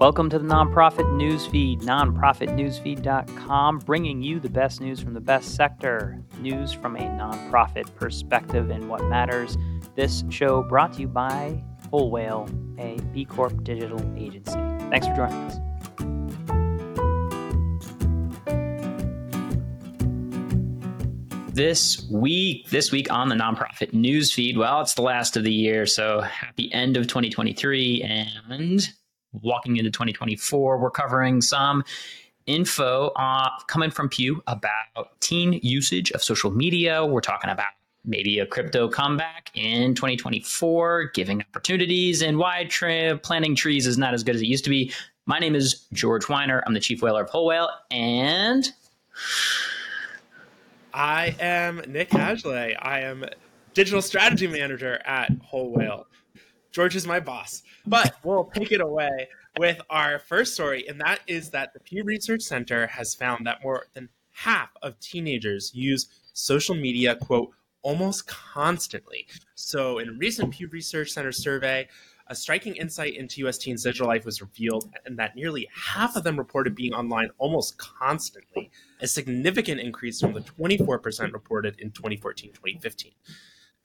Welcome 0.00 0.30
to 0.30 0.38
the 0.38 0.46
Nonprofit 0.46 1.04
Newsfeed, 1.12 1.82
nonprofitnewsfeed.com, 1.82 3.80
bringing 3.80 4.22
you 4.22 4.40
the 4.40 4.48
best 4.48 4.80
news 4.80 4.98
from 4.98 5.12
the 5.12 5.20
best 5.20 5.54
sector, 5.54 6.18
news 6.38 6.72
from 6.72 6.96
a 6.96 7.00
nonprofit 7.00 7.94
perspective 7.96 8.70
and 8.70 8.88
what 8.88 9.04
matters. 9.04 9.58
This 9.96 10.24
show 10.30 10.62
brought 10.62 10.94
to 10.94 11.02
you 11.02 11.06
by 11.06 11.62
Whole 11.90 12.10
Whale, 12.10 12.48
a 12.78 12.96
B 13.12 13.26
Corp 13.26 13.62
digital 13.62 14.00
agency. 14.16 14.58
Thanks 14.88 15.06
for 15.06 15.14
joining 15.14 15.36
us. 15.36 15.58
This 21.52 22.08
week, 22.10 22.70
this 22.70 22.90
week 22.90 23.12
on 23.12 23.28
the 23.28 23.34
nonprofit 23.34 23.92
newsfeed, 23.92 24.56
well, 24.56 24.80
it's 24.80 24.94
the 24.94 25.02
last 25.02 25.36
of 25.36 25.44
the 25.44 25.52
year, 25.52 25.84
so 25.84 26.22
happy 26.22 26.72
end 26.72 26.96
of 26.96 27.06
2023 27.06 28.02
and 28.02 28.88
walking 29.32 29.76
into 29.76 29.90
2024, 29.90 30.78
we're 30.78 30.90
covering 30.90 31.40
some 31.40 31.84
info 32.46 33.08
uh, 33.16 33.50
coming 33.66 33.90
from 33.90 34.08
Pew 34.08 34.42
about 34.46 35.20
teen 35.20 35.60
usage 35.62 36.10
of 36.12 36.22
social 36.22 36.50
media. 36.50 37.04
We're 37.04 37.20
talking 37.20 37.50
about 37.50 37.72
maybe 38.04 38.38
a 38.38 38.46
crypto 38.46 38.88
comeback 38.88 39.50
in 39.54 39.94
2024, 39.94 41.10
giving 41.14 41.42
opportunities, 41.42 42.22
and 42.22 42.38
why 42.38 42.64
tra- 42.64 43.18
planting 43.18 43.54
trees 43.54 43.86
is 43.86 43.98
not 43.98 44.14
as 44.14 44.22
good 44.24 44.34
as 44.34 44.42
it 44.42 44.46
used 44.46 44.64
to 44.64 44.70
be. 44.70 44.92
My 45.26 45.38
name 45.38 45.54
is 45.54 45.86
George 45.92 46.28
Weiner. 46.28 46.62
I'm 46.66 46.74
the 46.74 46.80
chief 46.80 47.02
whaler 47.02 47.22
of 47.22 47.30
Whole 47.30 47.46
Whale, 47.46 47.68
and 47.90 48.66
I 50.92 51.36
am 51.38 51.82
Nick 51.86 52.14
Ashley. 52.14 52.74
I 52.74 53.00
am 53.00 53.24
digital 53.74 54.02
strategy 54.02 54.46
manager 54.46 55.00
at 55.04 55.30
Whole 55.44 55.72
Whale. 55.72 56.06
George 56.70 56.96
is 56.96 57.06
my 57.06 57.20
boss. 57.20 57.62
But 57.86 58.16
we'll 58.24 58.50
take 58.54 58.72
it 58.72 58.80
away 58.80 59.28
with 59.58 59.80
our 59.90 60.18
first 60.18 60.54
story, 60.54 60.86
and 60.88 61.00
that 61.00 61.20
is 61.26 61.50
that 61.50 61.72
the 61.74 61.80
Pew 61.80 62.04
Research 62.04 62.42
Center 62.42 62.86
has 62.86 63.14
found 63.14 63.46
that 63.46 63.62
more 63.62 63.86
than 63.94 64.08
half 64.32 64.70
of 64.82 64.98
teenagers 65.00 65.72
use 65.74 66.06
social 66.32 66.74
media, 66.74 67.16
quote, 67.16 67.50
almost 67.82 68.26
constantly. 68.26 69.26
So, 69.54 69.98
in 69.98 70.08
a 70.08 70.12
recent 70.12 70.52
Pew 70.52 70.68
Research 70.68 71.10
Center 71.10 71.32
survey, 71.32 71.88
a 72.30 72.34
striking 72.34 72.76
insight 72.76 73.16
into 73.16 73.46
US 73.46 73.58
teens' 73.58 73.82
digital 73.82 74.06
life 74.06 74.24
was 74.24 74.40
revealed, 74.40 74.88
and 75.04 75.18
that 75.18 75.34
nearly 75.34 75.68
half 75.74 76.14
of 76.14 76.22
them 76.22 76.38
reported 76.38 76.76
being 76.76 76.94
online 76.94 77.30
almost 77.38 77.76
constantly, 77.76 78.70
a 79.00 79.08
significant 79.08 79.80
increase 79.80 80.20
from 80.20 80.32
the 80.32 80.40
24% 80.40 81.32
reported 81.32 81.78
in 81.80 81.90
2014 81.90 82.50
2015. 82.50 83.12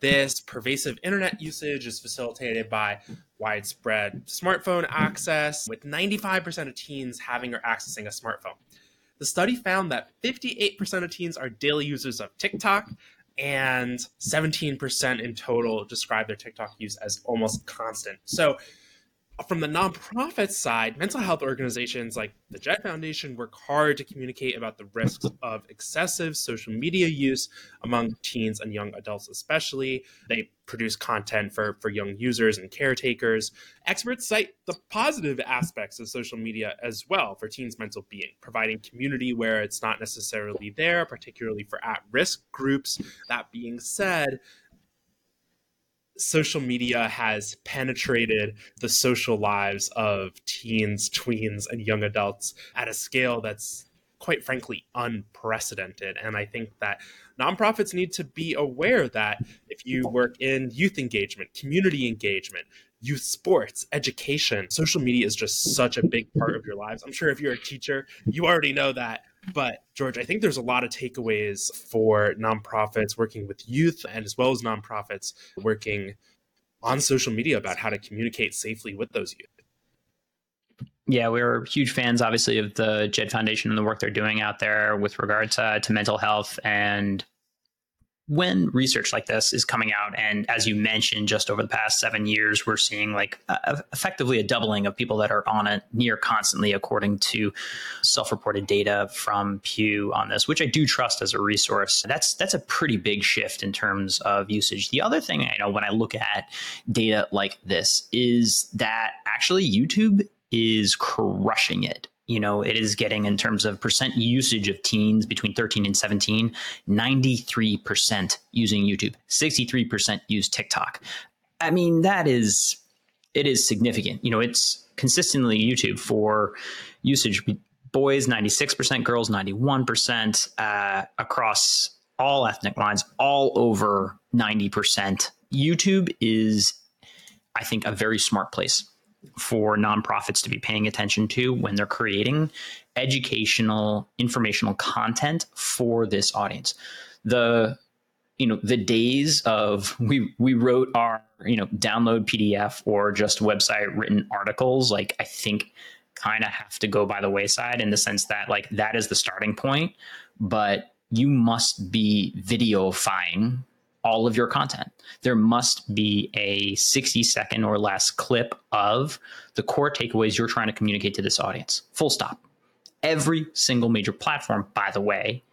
This 0.02 0.42
pervasive 0.42 0.98
internet 1.04 1.42
usage 1.42 1.88
is 1.88 2.00
facilitated 2.00 2.70
by 2.70 3.00
widespread 3.40 4.26
smartphone 4.26 4.86
access, 4.90 5.68
with 5.68 5.84
95% 5.84 6.68
of 6.68 6.76
teens 6.76 7.20
having 7.20 7.54
or 7.54 7.60
accessing 7.60 8.06
a 8.06 8.10
smartphone. 8.10 8.56
The 9.20 9.26
study 9.26 9.56
found 9.56 9.92
that 9.92 10.10
58% 10.24 11.04
of 11.04 11.12
teens 11.12 11.38
are 11.38 11.50
daily 11.50 11.86
users 11.86 12.20
of 12.20 12.38
TikTok, 12.38 12.90
and 13.38 14.00
17% 14.20 15.22
in 15.22 15.36
total 15.36 15.86
describe 15.86 16.28
their 16.28 16.36
TikTok 16.36 16.76
use 16.78 16.98
as 16.98 17.22
almost 17.26 17.66
constant. 17.66 18.20
So, 18.26 18.58
from 19.48 19.60
the 19.60 19.68
nonprofit 19.68 20.52
side, 20.52 20.98
mental 20.98 21.20
health 21.20 21.42
organizations 21.42 22.16
like 22.16 22.34
the 22.50 22.60
Jed 22.60 22.82
Foundation 22.84 23.36
work 23.36 23.54
hard 23.54 23.98
to 23.98 24.04
communicate 24.04 24.56
about 24.56 24.78
the 24.78 24.86
risks 24.94 25.26
of 25.44 25.64
excessive 25.70 26.38
social 26.38 26.72
media 26.72 27.08
use 27.08 27.50
among 27.84 28.16
teens 28.22 28.62
and 28.62 28.74
young 28.74 28.94
adults, 28.96 29.28
especially. 29.28 30.06
They 30.30 30.50
produce 30.66 30.96
content 30.96 31.54
for, 31.54 31.78
for 31.82 31.90
young 31.90 32.16
users 32.18 32.58
and 32.58 32.72
caretakers. 32.72 33.52
Experts 33.86 34.28
cite 34.28 34.56
the 34.66 34.76
positive 34.90 35.40
aspects 35.42 36.00
of 36.00 36.08
social 36.08 36.38
media 36.38 36.76
as 36.82 37.06
well 37.10 37.36
for 37.36 37.48
teens' 37.48 37.78
mental 37.78 38.06
being, 38.10 38.32
providing 38.42 38.80
community 38.80 39.34
where 39.34 39.62
it's 39.62 39.82
not 39.82 40.00
necessarily 40.00 40.74
there, 40.76 41.06
particularly 41.06 41.64
for 41.64 41.84
at 41.86 42.02
risk 42.12 42.44
groups. 42.52 43.00
That 43.28 43.52
being 43.52 43.80
said, 43.80 44.40
social 46.18 46.62
media 46.62 47.08
has 47.08 47.56
penetrated 47.66 48.56
the 48.80 48.90
social 48.90 49.38
lives 49.38 49.90
of 49.96 50.34
teens, 50.46 51.10
tweens, 51.10 51.66
and 51.70 51.82
young 51.82 52.04
adults 52.04 52.54
at 52.76 52.88
a 52.88 52.94
scale 52.94 53.42
that's 53.42 53.86
quite 54.20 54.44
frankly 54.44 54.86
unprecedented. 54.96 56.18
And 56.24 56.36
I 56.36 56.46
think 56.46 56.72
that 56.80 57.02
nonprofits 57.40 57.94
need 57.94 58.12
to 58.14 58.24
be 58.24 58.54
aware 58.54 59.08
that 59.10 59.44
if 59.68 59.86
you 59.86 60.08
work 60.08 60.36
in 60.40 60.72
youth 60.74 60.98
engagement, 60.98 61.54
community 61.54 62.08
engagement, 62.08 62.66
youth 63.02 63.22
sports, 63.22 63.86
education, 63.92 64.70
social 64.72 65.02
media 65.02 65.28
is 65.28 65.36
just 65.36 65.76
such 65.76 65.98
a 65.98 66.06
big 66.06 66.34
part 66.34 66.56
of 66.56 66.66
your 66.66 66.76
lives. 66.76 67.04
I'm 67.04 67.12
sure 67.12 67.30
if 67.30 67.40
you're 67.40 67.54
a 67.54 67.58
teacher, 67.58 68.08
you 68.26 68.46
already 68.46 68.74
know 68.74 68.92
that. 68.94 69.22
But 69.54 69.84
George, 69.94 70.18
I 70.18 70.24
think 70.24 70.42
there's 70.42 70.58
a 70.58 70.62
lot 70.62 70.84
of 70.84 70.90
takeaways 70.90 71.74
for 71.90 72.34
nonprofits 72.36 73.18
working 73.18 73.48
with 73.48 73.68
youth 73.68 74.06
and 74.10 74.26
as 74.26 74.38
well 74.38 74.52
as 74.52 74.62
nonprofits 74.62 75.34
working 75.62 76.16
on 76.82 77.02
social 77.02 77.34
media 77.34 77.58
about 77.58 77.78
how 77.78 77.90
to 77.90 77.98
communicate 77.98 78.54
safely 78.54 78.96
with 78.96 79.12
those 79.12 79.34
youth. 79.34 80.90
Yeah, 81.08 81.28
we're 81.28 81.66
huge 81.66 81.92
fans, 81.92 82.22
obviously, 82.22 82.58
of 82.58 82.74
the 82.74 83.08
Jed 83.08 83.32
Foundation 83.32 83.70
and 83.70 83.78
the 83.78 83.84
work 83.84 84.00
they're 84.00 84.10
doing 84.10 84.42
out 84.42 84.58
there 84.60 84.98
with 84.98 85.20
regard 85.20 85.52
to, 85.52 85.80
to 85.82 85.94
mental 85.94 86.18
health 86.18 86.60
and 86.64 87.24
when 88.28 88.70
research 88.72 89.14
like 89.14 89.28
this 89.28 89.54
is 89.54 89.64
coming 89.64 89.94
out 89.94 90.18
and 90.18 90.50
as 90.50 90.66
you 90.66 90.76
mentioned 90.76 91.28
just 91.28 91.52
over 91.52 91.62
the 91.62 91.68
past 91.68 92.00
seven 92.00 92.26
years 92.26 92.66
we're 92.66 92.76
seeing 92.76 93.14
like 93.14 93.40
uh, 93.50 93.82
effectively 93.94 94.40
a 94.40 94.44
doubling 94.44 94.88
of 94.88 94.96
people 94.96 95.18
that 95.18 95.32
are 95.32 95.48
on 95.48 95.68
it 95.68 95.84
near 95.94 96.18
constantly 96.18 96.74
according 96.74 97.20
to 97.20 97.54
self-reported 98.02 98.66
data 98.66 99.08
from 99.14 99.60
pew 99.60 100.12
on 100.14 100.30
this 100.30 100.48
which 100.48 100.62
i 100.62 100.66
do 100.66 100.86
trust 100.86 101.22
as 101.22 101.34
a 101.34 101.42
resource. 101.42 102.04
That's 102.08 102.34
that's 102.34 102.54
a 102.54 102.60
pretty 102.60 102.98
big 102.98 103.24
shift 103.24 103.64
in 103.64 103.72
terms 103.72 104.20
of 104.22 104.50
usage. 104.50 104.90
The 104.90 105.02
other 105.02 105.22
thing 105.22 105.42
i 105.42 105.56
know 105.60 105.70
when 105.70 105.84
i 105.84 105.90
look 105.90 106.16
at 106.16 106.50
data 106.92 107.28
like 107.32 107.58
this 107.66 108.08
is 108.12 108.70
that 108.74 109.14
actually 109.26 109.70
youtube 109.70 110.28
is 110.52 110.96
crushing 110.96 111.84
it 111.84 112.08
you 112.28 112.40
know, 112.40 112.62
it 112.62 112.76
is 112.76 112.96
getting 112.96 113.26
in 113.26 113.38
terms 113.38 113.66
of 113.66 113.80
percent 113.80 114.16
usage 114.16 114.68
of 114.68 114.82
teens 114.82 115.26
between 115.26 115.54
13 115.54 115.86
and 115.86 115.96
17, 115.96 116.54
93% 116.90 118.38
using 118.52 118.84
YouTube, 118.84 119.14
63% 119.30 120.22
use 120.28 120.50
TikTok. 120.50 121.02
I 121.62 121.72
mean, 121.72 122.02
that 122.02 122.28
is, 122.28 122.78
it 123.34 123.46
is 123.46 123.68
significant. 123.68 124.24
You 124.24 124.32
know, 124.32 124.40
it's 124.40 124.86
consistently 124.96 125.60
YouTube 125.60 126.00
for 126.00 126.54
usage. 127.04 127.44
Boys, 127.92 128.28
96%, 128.28 129.04
girls, 129.04 129.30
91%, 129.30 130.50
uh, 130.58 131.06
across 131.18 131.92
all 132.18 132.48
ethnic 132.48 132.76
lines, 132.78 133.06
all 133.20 133.52
over 133.56 134.18
90%. 134.36 135.30
YouTube 135.54 136.14
is, 136.20 136.74
I 137.56 137.64
think, 137.64 137.86
a 137.86 137.92
very 137.92 138.20
smart 138.20 138.52
place 138.52 138.90
for 139.38 139.78
nonprofits 139.78 140.42
to 140.44 140.50
be 140.50 140.58
paying 140.58 140.88
attention 140.88 141.28
to 141.30 141.54
when 141.54 141.76
they're 141.76 141.86
creating 141.86 142.52
educational 142.96 144.08
informational 144.18 144.74
content 144.76 145.46
for 145.56 146.06
this 146.06 146.34
audience. 146.36 146.76
The 147.24 147.78
you 148.38 148.48
know 148.48 148.60
the 148.64 148.78
days 148.78 149.42
of 149.42 149.96
we 150.00 150.34
we 150.38 150.54
wrote 150.54 150.90
our 150.96 151.22
you 151.46 151.56
know 151.56 151.68
download 151.68 152.26
pdf 152.26 152.82
or 152.86 153.12
just 153.12 153.40
website 153.40 153.96
written 153.96 154.28
articles 154.32 154.92
like 154.92 155.16
i 155.20 155.24
think 155.24 155.74
kind 156.16 156.44
of 156.44 156.50
have 156.50 156.78
to 156.80 156.88
go 156.88 157.06
by 157.06 157.22
the 157.22 157.30
wayside 157.30 157.82
in 157.82 157.90
the 157.90 157.98
sense 157.98 158.26
that 158.26 158.50
like 158.50 158.70
that 158.70 158.96
is 158.96 159.08
the 159.08 159.16
starting 159.16 159.56
point 159.56 159.94
but 160.40 160.96
you 161.12 161.30
must 161.30 161.92
be 161.92 162.36
videofying 162.42 163.58
all 164.06 164.28
of 164.28 164.38
your 164.38 164.48
content. 164.48 164.90
There 165.24 165.36
must 165.36 165.94
be 165.94 166.30
a 166.36 166.76
60 166.76 167.24
second 167.24 167.64
or 167.64 167.78
less 167.78 168.12
clip 168.12 168.56
of 168.72 169.20
the 169.56 169.64
core 169.64 169.92
takeaways 169.92 170.38
you're 170.38 170.48
trying 170.48 170.68
to 170.68 170.74
communicate 170.74 171.16
to 171.16 171.22
this 171.22 171.40
audience. 171.40 171.82
Full 171.92 172.12
stop. 172.12 172.40
Every 173.04 173.48
single 173.54 173.90
major 173.90 174.14
platform, 174.14 174.68
by 174.76 174.92
the 174.94 175.02
way, 175.02 175.44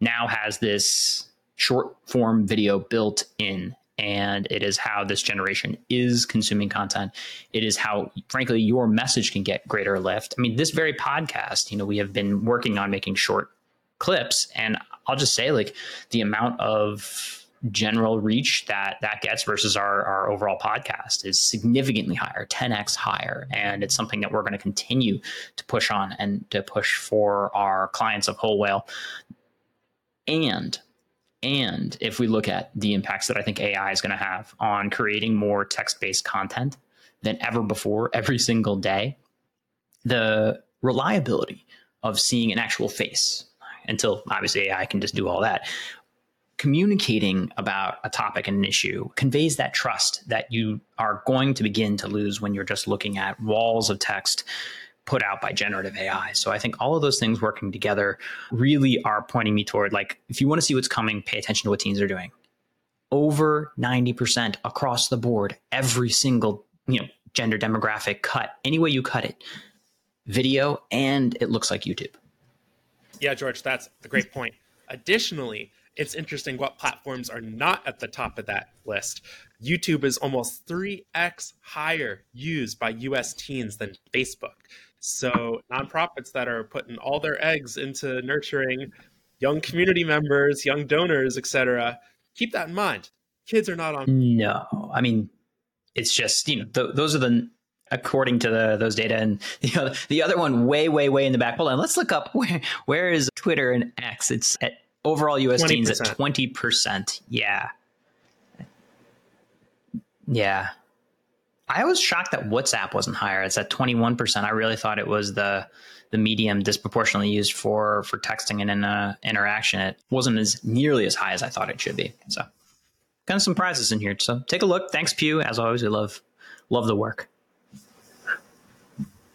now 0.00 0.28
has 0.28 0.58
this 0.58 1.26
short 1.56 1.96
form 2.06 2.46
video 2.46 2.78
built 2.78 3.24
in. 3.38 3.74
And 3.96 4.48
it 4.50 4.62
is 4.62 4.76
how 4.76 5.04
this 5.04 5.22
generation 5.22 5.78
is 5.88 6.26
consuming 6.26 6.68
content. 6.68 7.12
It 7.52 7.62
is 7.62 7.76
how, 7.76 8.10
frankly, 8.28 8.60
your 8.60 8.88
message 8.88 9.32
can 9.32 9.44
get 9.44 9.66
greater 9.68 10.00
lift. 10.00 10.34
I 10.36 10.40
mean, 10.40 10.56
this 10.56 10.70
very 10.70 10.92
podcast, 10.92 11.70
you 11.70 11.78
know, 11.78 11.86
we 11.86 11.98
have 11.98 12.12
been 12.12 12.44
working 12.44 12.76
on 12.76 12.90
making 12.90 13.14
short 13.14 13.50
clips. 13.98 14.48
And 14.56 14.76
I'll 15.06 15.16
just 15.16 15.34
say, 15.34 15.52
like, 15.52 15.76
the 16.10 16.22
amount 16.22 16.58
of 16.60 17.43
general 17.70 18.20
reach 18.20 18.66
that 18.66 18.96
that 19.00 19.20
gets 19.22 19.42
versus 19.42 19.76
our, 19.76 20.04
our 20.04 20.30
overall 20.30 20.58
podcast 20.58 21.24
is 21.24 21.40
significantly 21.40 22.14
higher 22.14 22.46
10x 22.46 22.94
higher 22.94 23.46
and 23.50 23.82
it's 23.82 23.94
something 23.94 24.20
that 24.20 24.30
we're 24.30 24.42
going 24.42 24.52
to 24.52 24.58
continue 24.58 25.18
to 25.56 25.64
push 25.64 25.90
on 25.90 26.12
and 26.18 26.48
to 26.50 26.62
push 26.62 26.96
for 26.96 27.54
our 27.56 27.88
clients 27.88 28.28
of 28.28 28.36
whole 28.36 28.58
whale 28.58 28.86
and 30.26 30.78
and 31.42 31.96
if 32.00 32.18
we 32.18 32.26
look 32.26 32.48
at 32.48 32.70
the 32.74 32.92
impacts 32.94 33.28
that 33.28 33.36
i 33.36 33.42
think 33.42 33.60
ai 33.60 33.90
is 33.90 34.00
going 34.00 34.10
to 34.10 34.16
have 34.16 34.54
on 34.60 34.90
creating 34.90 35.34
more 35.34 35.64
text-based 35.64 36.24
content 36.24 36.76
than 37.22 37.38
ever 37.42 37.62
before 37.62 38.10
every 38.12 38.38
single 38.38 38.76
day 38.76 39.16
the 40.04 40.62
reliability 40.82 41.66
of 42.02 42.20
seeing 42.20 42.52
an 42.52 42.58
actual 42.58 42.88
face 42.88 43.46
until 43.88 44.22
obviously 44.30 44.68
AI 44.68 44.86
can 44.86 45.00
just 45.00 45.14
do 45.14 45.28
all 45.28 45.40
that. 45.40 45.68
Communicating 46.64 47.52
about 47.58 47.98
a 48.04 48.08
topic 48.08 48.48
and 48.48 48.56
an 48.56 48.64
issue 48.64 49.10
conveys 49.16 49.56
that 49.56 49.74
trust 49.74 50.26
that 50.30 50.50
you 50.50 50.80
are 50.96 51.22
going 51.26 51.52
to 51.52 51.62
begin 51.62 51.98
to 51.98 52.08
lose 52.08 52.40
when 52.40 52.54
you're 52.54 52.64
just 52.64 52.88
looking 52.88 53.18
at 53.18 53.38
walls 53.38 53.90
of 53.90 53.98
text 53.98 54.44
put 55.04 55.22
out 55.22 55.42
by 55.42 55.52
generative 55.52 55.94
AI. 55.94 56.32
So 56.32 56.50
I 56.50 56.58
think 56.58 56.80
all 56.80 56.96
of 56.96 57.02
those 57.02 57.18
things 57.18 57.42
working 57.42 57.70
together 57.70 58.18
really 58.50 58.98
are 59.02 59.20
pointing 59.20 59.54
me 59.54 59.62
toward 59.62 59.92
like, 59.92 60.18
if 60.30 60.40
you 60.40 60.48
want 60.48 60.58
to 60.58 60.64
see 60.64 60.74
what's 60.74 60.88
coming, 60.88 61.20
pay 61.20 61.38
attention 61.38 61.64
to 61.64 61.70
what 61.70 61.80
teens 61.80 62.00
are 62.00 62.06
doing. 62.06 62.32
Over 63.12 63.70
90% 63.78 64.56
across 64.64 65.08
the 65.08 65.18
board, 65.18 65.58
every 65.70 66.08
single, 66.08 66.64
you 66.86 66.98
know, 66.98 67.08
gender 67.34 67.58
demographic 67.58 68.22
cut, 68.22 68.52
any 68.64 68.78
way 68.78 68.88
you 68.88 69.02
cut 69.02 69.26
it, 69.26 69.44
video, 70.28 70.82
and 70.90 71.36
it 71.42 71.50
looks 71.50 71.70
like 71.70 71.82
YouTube. 71.82 72.14
Yeah, 73.20 73.34
George, 73.34 73.62
that's 73.62 73.90
a 74.02 74.08
great 74.08 74.32
point. 74.32 74.54
Additionally, 74.88 75.70
it's 75.96 76.14
interesting 76.14 76.56
what 76.56 76.78
platforms 76.78 77.30
are 77.30 77.40
not 77.40 77.86
at 77.86 78.00
the 78.00 78.08
top 78.08 78.38
of 78.38 78.46
that 78.46 78.68
list. 78.84 79.22
YouTube 79.62 80.04
is 80.04 80.16
almost 80.18 80.66
3x 80.66 81.52
higher 81.60 82.24
used 82.32 82.78
by 82.78 82.90
US 82.90 83.32
teens 83.34 83.76
than 83.76 83.94
Facebook. 84.12 84.54
So 84.98 85.60
nonprofits 85.70 86.32
that 86.32 86.48
are 86.48 86.64
putting 86.64 86.96
all 86.98 87.20
their 87.20 87.42
eggs 87.44 87.76
into 87.76 88.22
nurturing 88.22 88.90
young 89.38 89.60
community 89.60 90.04
members, 90.04 90.64
young 90.64 90.86
donors, 90.86 91.36
etc., 91.36 91.98
keep 92.34 92.52
that 92.52 92.68
in 92.68 92.74
mind. 92.74 93.10
Kids 93.46 93.68
are 93.68 93.76
not 93.76 93.94
on. 93.94 94.06
No, 94.08 94.90
I 94.94 95.02
mean, 95.02 95.28
it's 95.94 96.12
just 96.12 96.48
you 96.48 96.56
know 96.56 96.64
th- 96.72 96.94
those 96.94 97.14
are 97.14 97.18
the 97.18 97.50
according 97.90 98.38
to 98.40 98.50
the 98.50 98.76
those 98.78 98.94
data 98.94 99.16
and 99.16 99.40
the 100.08 100.22
other 100.22 100.38
one 100.38 100.66
way 100.66 100.88
way 100.88 101.08
way 101.08 101.26
in 101.26 101.32
the 101.32 101.38
back. 101.38 101.56
Hold 101.56 101.70
on, 101.70 101.78
let's 101.78 101.96
look 101.96 102.12
up 102.12 102.30
where 102.34 102.60
where 102.86 103.10
is 103.10 103.30
Twitter 103.34 103.72
and 103.72 103.92
X? 103.98 104.30
It's 104.30 104.56
at 104.60 104.72
overall 105.04 105.38
US 105.38 105.62
20%. 105.62 105.68
teens 105.68 106.00
at 106.00 106.06
twenty 106.16 106.46
percent. 106.46 107.20
Yeah, 107.28 107.70
yeah. 110.26 110.68
I 111.68 111.84
was 111.84 111.98
shocked 111.98 112.32
that 112.32 112.50
WhatsApp 112.50 112.92
wasn't 112.92 113.16
higher. 113.16 113.42
It's 113.42 113.56
at 113.56 113.70
21%. 113.70 114.44
I 114.44 114.50
really 114.50 114.76
thought 114.76 114.98
it 114.98 115.06
was 115.06 115.34
the 115.34 115.66
the 116.10 116.18
medium 116.18 116.62
disproportionately 116.62 117.30
used 117.30 117.54
for 117.54 118.04
for 118.04 118.18
texting 118.18 118.60
and 118.60 118.70
in 118.70 118.84
a 118.84 119.18
interaction. 119.22 119.80
It 119.80 119.98
wasn't 120.10 120.38
as 120.38 120.62
nearly 120.62 121.06
as 121.06 121.14
high 121.14 121.32
as 121.32 121.42
I 121.42 121.48
thought 121.48 121.70
it 121.70 121.80
should 121.80 121.96
be. 121.96 122.12
So 122.28 122.42
kind 123.26 123.36
of 123.36 123.42
some 123.42 123.54
prizes 123.54 123.90
in 123.92 124.00
here. 124.00 124.14
So 124.18 124.40
take 124.46 124.62
a 124.62 124.66
look. 124.66 124.92
Thanks, 124.92 125.12
Pew. 125.14 125.40
As 125.40 125.58
always, 125.58 125.82
we 125.82 125.88
love 125.88 126.20
love 126.70 126.86
the 126.86 126.94
work. 126.94 127.28